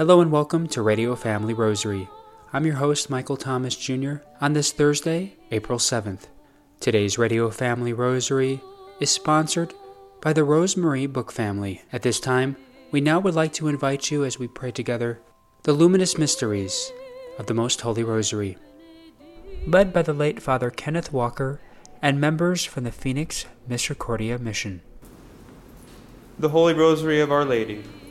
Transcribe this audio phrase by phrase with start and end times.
[0.00, 2.08] Hello and welcome to Radio Family Rosary.
[2.54, 6.28] I'm your host, Michael Thomas Jr., on this Thursday, April 7th.
[6.80, 8.62] Today's Radio Family Rosary
[8.98, 9.74] is sponsored
[10.22, 11.82] by the Rosemarie Book Family.
[11.92, 12.56] At this time,
[12.90, 15.20] we now would like to invite you as we pray together
[15.64, 16.90] the luminous mysteries
[17.38, 18.56] of the Most Holy Rosary.
[19.66, 21.60] Led by the late Father Kenneth Walker
[22.00, 24.80] and members from the Phoenix Misericordia Mission.
[26.38, 27.84] The Holy Rosary of Our Lady,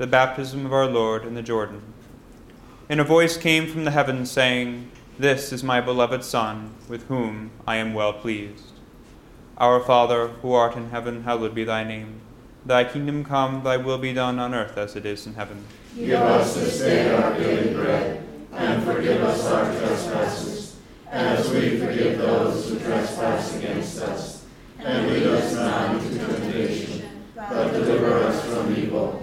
[0.00, 1.82] the baptism of our Lord in the Jordan.
[2.88, 7.50] And a voice came from the heavens saying, This is my beloved Son, with whom
[7.66, 8.72] I am well pleased.
[9.58, 12.22] Our Father, who art in heaven, hallowed be thy name.
[12.64, 15.66] Thy kingdom come, thy will be done on earth as it is in heaven.
[15.94, 20.76] Give us this day our daily bread, and forgive us our trespasses,
[21.08, 24.46] as we forgive those who trespass against us.
[24.78, 27.00] And lead us not into temptation
[27.48, 29.22] but deliver us from evil.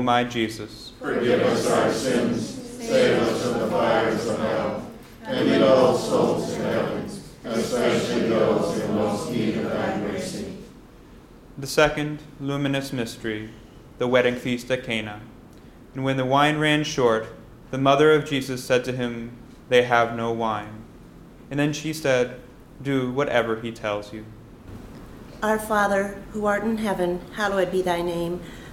[0.00, 0.22] Amen.
[0.22, 2.48] O my Jesus, Forgive us our sins,
[2.78, 4.90] save us from the fires of hell,
[5.24, 7.04] and lead all souls to heaven,
[7.44, 10.56] especially those in most need of thy mercy.
[11.58, 13.50] the second luminous mystery,
[13.98, 15.20] the wedding feast at Cana.
[15.94, 17.26] And when the wine ran short,
[17.70, 19.32] the mother of Jesus said to him,
[19.68, 20.84] They have no wine.
[21.50, 22.40] And then she said,
[22.80, 24.24] Do whatever he tells you.
[25.42, 28.40] Our Father, who art in heaven, hallowed be thy name.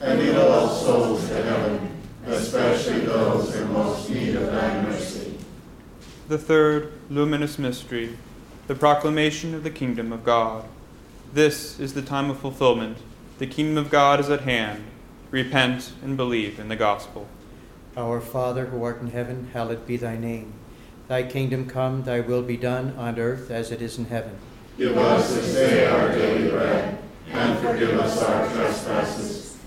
[0.00, 5.38] and lead all souls to heaven, especially those in most need of thy mercy.
[6.28, 8.16] The third luminous mystery,
[8.66, 10.64] the proclamation of the kingdom of God.
[11.32, 12.98] This is the time of fulfillment.
[13.38, 14.84] The kingdom of God is at hand.
[15.30, 17.28] Repent and believe in the gospel.
[17.96, 20.52] Our Father who art in heaven, hallowed be thy name.
[21.08, 24.36] Thy kingdom come, thy will be done on earth as it is in heaven.
[24.76, 26.98] Give us this day our daily bread,
[27.30, 29.45] and forgive us our trespasses,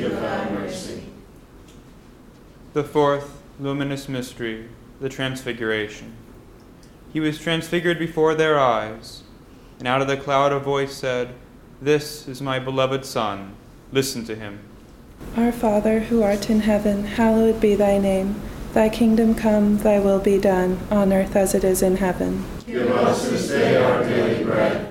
[2.73, 4.69] The fourth luminous mystery,
[5.01, 6.13] the Transfiguration.
[7.11, 9.23] He was transfigured before their eyes,
[9.77, 11.33] and out of the cloud a voice said,
[11.81, 13.55] This is my beloved Son,
[13.91, 14.59] listen to him.
[15.35, 18.39] Our Father, who art in heaven, hallowed be thy name.
[18.73, 22.45] Thy kingdom come, thy will be done, on earth as it is in heaven.
[22.65, 24.90] Give us this day our daily bread,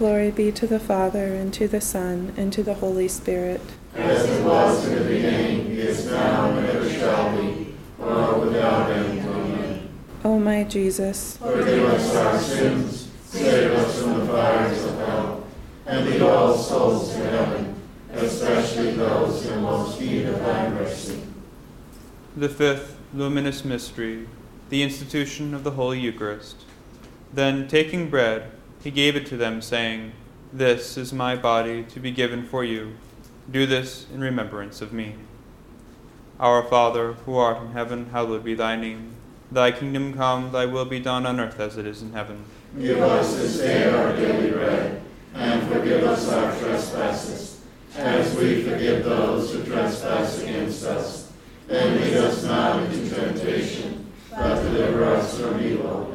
[0.00, 3.60] Glory be to the Father, and to the Son, and to the Holy Spirit.
[3.94, 9.20] As it was in the beginning, is now, and ever shall be, world without end.
[9.20, 9.88] Amen.
[10.24, 15.46] O my Jesus, forgive us our sins, save us from the fires of hell,
[15.84, 17.74] and lead all souls to heaven,
[18.14, 21.20] especially those in most need of thy mercy.
[22.34, 24.26] The fifth luminous mystery,
[24.70, 26.64] the institution of the Holy Eucharist.
[27.34, 28.50] Then, taking bread,
[28.82, 30.12] he gave it to them, saying,
[30.52, 32.96] This is my body to be given for you.
[33.50, 35.14] Do this in remembrance of me.
[36.38, 39.14] Our Father, who art in heaven, hallowed be thy name.
[39.52, 42.44] Thy kingdom come, thy will be done on earth as it is in heaven.
[42.78, 45.02] Give us this day our daily bread,
[45.34, 47.60] and forgive us our trespasses,
[47.96, 51.32] as we forgive those who trespass against us.
[51.68, 56.14] And lead us not into temptation, but deliver us from evil.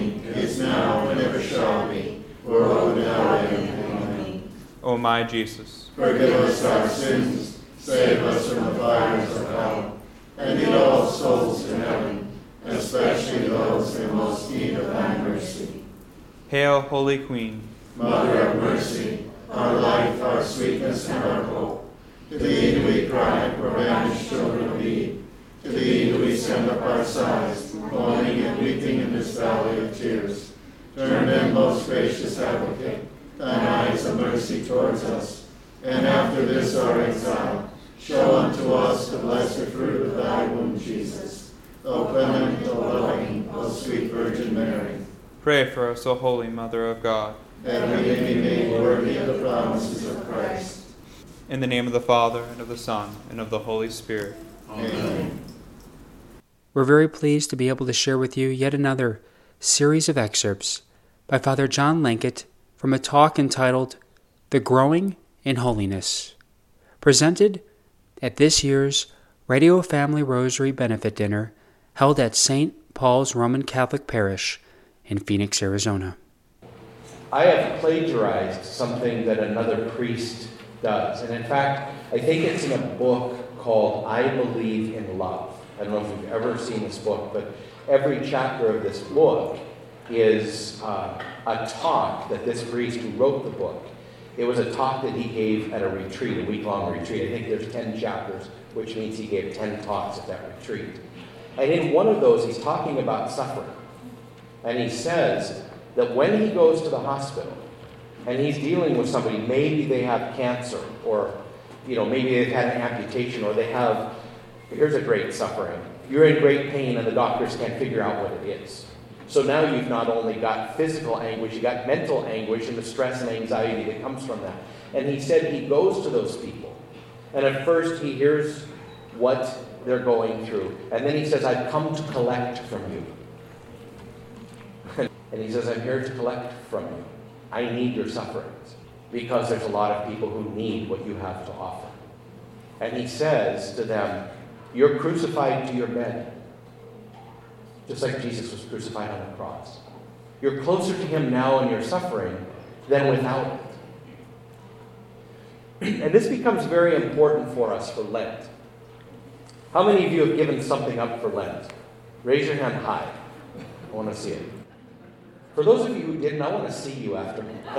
[0.61, 3.69] now, and ever shall be, world without end.
[3.69, 4.51] Amen.
[4.83, 9.97] O my Jesus, Forgive us our sins, save us from the fires of hell,
[10.37, 15.83] and lead all souls to heaven, especially those in most need of thy mercy.
[16.49, 17.61] Hail, Holy Queen,
[17.95, 21.93] Mother of mercy, our life, our sweetness, and our hope.
[22.29, 25.23] To thee do we cry, poor banished children of Eve.
[25.63, 29.97] To thee do we send up our sighs, mourning and weeping in this valley of
[29.97, 30.50] tears.
[30.95, 35.47] Turn then, most gracious advocate, thine eyes of mercy towards us,
[35.83, 41.53] and after this our exile, show unto us the blessed fruit of thy womb, Jesus.
[41.85, 44.97] O clement, O loving, O sweet Virgin Mary,
[45.41, 47.35] pray for us, O Holy Mother of God.
[47.63, 50.85] that we may be made worthy of the promises of Christ.
[51.49, 54.35] In the name of the Father, and of the Son, and of the Holy Spirit.
[54.69, 55.39] Amen.
[56.73, 59.21] We're very pleased to be able to share with you yet another
[59.63, 60.81] series of excerpts
[61.27, 62.45] by Father John Lankeit
[62.75, 63.95] from a talk entitled
[64.49, 66.33] The Growing in Holiness,
[66.99, 67.61] presented
[68.23, 69.13] at this year's
[69.45, 71.53] Radio Family Rosary Benefit Dinner
[71.93, 72.73] held at St.
[72.95, 74.59] Paul's Roman Catholic Parish
[75.05, 76.17] in Phoenix, Arizona.
[77.31, 80.49] I have plagiarized something that another priest
[80.81, 81.21] does.
[81.21, 85.55] And in fact, I think it's in a book called I Believe in Love.
[85.79, 87.53] I don't know if you've ever seen this book, but
[87.91, 89.59] every chapter of this book
[90.09, 93.85] is uh, a talk that this priest who wrote the book.
[94.37, 97.29] It was a talk that he gave at a retreat, a week long retreat.
[97.29, 101.01] I think there's 10 chapters, which means he gave 10 talks at that retreat.
[101.57, 103.69] And in one of those, he's talking about suffering.
[104.63, 105.61] And he says
[105.97, 107.55] that when he goes to the hospital
[108.25, 111.37] and he's dealing with somebody, maybe they have cancer or
[111.85, 114.15] you know, maybe they've had an amputation or they have,
[114.69, 115.81] here's a great suffering.
[116.09, 118.85] You're in great pain and the doctors can't figure out what it is.
[119.27, 123.21] So now you've not only got physical anguish, you've got mental anguish and the stress
[123.21, 124.55] and anxiety that comes from that.
[124.93, 126.75] And he said he goes to those people.
[127.33, 128.65] And at first he hears
[129.17, 130.77] what they're going through.
[130.91, 133.05] And then he says, I've come to collect from you.
[135.31, 137.05] and he says, I'm here to collect from you.
[137.51, 138.75] I need your sufferings
[139.11, 141.87] because there's a lot of people who need what you have to offer.
[142.79, 144.27] And he says to them,
[144.73, 146.33] You're crucified to your bed,
[147.87, 149.79] just like Jesus was crucified on the cross.
[150.41, 152.45] You're closer to him now in your suffering
[152.87, 153.59] than without it.
[156.03, 158.39] And this becomes very important for us for Lent.
[159.73, 161.71] How many of you have given something up for Lent?
[162.23, 163.11] Raise your hand high.
[163.91, 164.43] I want to see it.
[165.55, 167.41] For those of you who didn't, I want to see you after.
[167.41, 167.53] Me.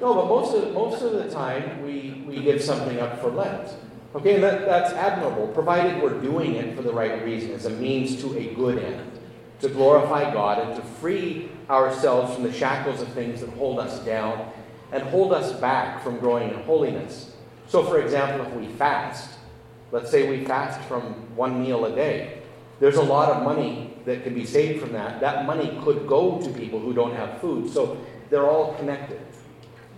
[0.00, 3.70] no, but most of, most of the time we, we give something up for Lent.
[4.14, 7.70] Okay, and that, that's admirable, provided we're doing it for the right reason, as a
[7.70, 9.12] means to a good end,
[9.60, 13.98] to glorify God and to free ourselves from the shackles of things that hold us
[14.00, 14.50] down
[14.92, 17.36] and hold us back from growing in holiness.
[17.66, 19.38] So, for example, if we fast,
[19.92, 21.02] let's say we fast from
[21.36, 22.40] one meal a day,
[22.80, 25.20] there's a lot of money that can be saved from that.
[25.20, 27.70] That money could go to people who don't have food.
[27.70, 27.98] So
[28.30, 29.20] they're all connected.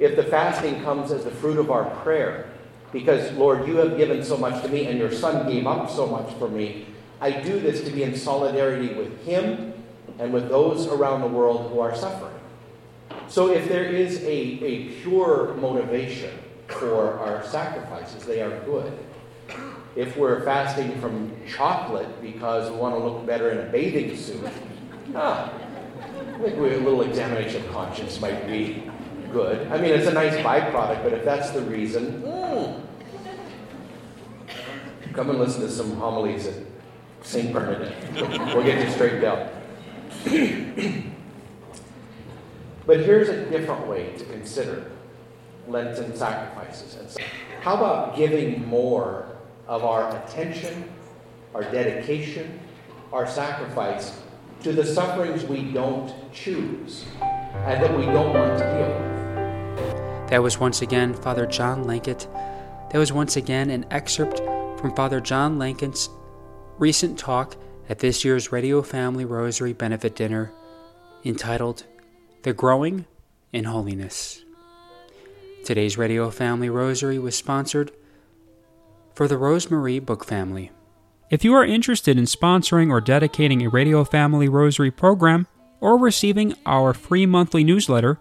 [0.01, 2.50] If the fasting comes as the fruit of our prayer,
[2.92, 6.07] because Lord, you have given so much to me and your son gave up so
[6.07, 6.87] much for me,
[7.20, 9.74] I do this to be in solidarity with him
[10.18, 12.35] and with those around the world who are suffering.
[13.29, 16.37] So if there is a, a pure motivation
[16.68, 18.98] for our sacrifices, they are good
[19.96, 24.48] if we're fasting from chocolate because we want to look better in a bathing suit,
[25.14, 25.53] ah,
[26.38, 28.89] a little examination of conscience might be
[29.33, 29.66] good.
[29.69, 32.81] I mean, it's a nice byproduct, but if that's the reason, mm,
[35.12, 36.55] come and listen to some homilies at
[37.23, 37.53] St.
[37.53, 37.95] Bernadette.
[38.55, 39.53] We'll get you straightened out.
[42.87, 44.90] but here's a different way to consider
[45.69, 47.16] Lenten sacrifices.
[47.62, 49.27] How about giving more
[49.66, 50.90] of our attention,
[51.55, 52.59] our dedication,
[53.12, 54.21] our sacrifice
[54.62, 59.10] to the sufferings we don't choose and that we don't want to deal with.
[60.31, 62.27] That was once again Father John Lankeit.
[62.93, 64.38] That was once again an excerpt
[64.79, 66.09] from Father John Lankeit's
[66.79, 67.57] recent talk
[67.88, 70.53] at this year's Radio Family Rosary Benefit Dinner
[71.25, 71.85] entitled
[72.45, 73.07] The Growing
[73.53, 74.45] in Holiness.
[75.64, 77.90] Today's Radio Family Rosary was sponsored
[79.12, 80.71] for the Rosemarie Book Family.
[81.29, 85.49] If you are interested in sponsoring or dedicating a Radio Family Rosary program
[85.81, 88.21] or receiving our free monthly newsletter,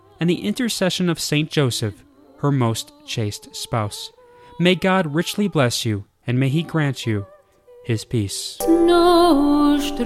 [0.21, 2.05] and the intercession of Saint Joseph,
[2.37, 4.11] her most chaste spouse.
[4.59, 7.25] May God richly bless you, and may He grant you
[7.85, 8.59] His peace.
[8.61, 10.05] Nostre.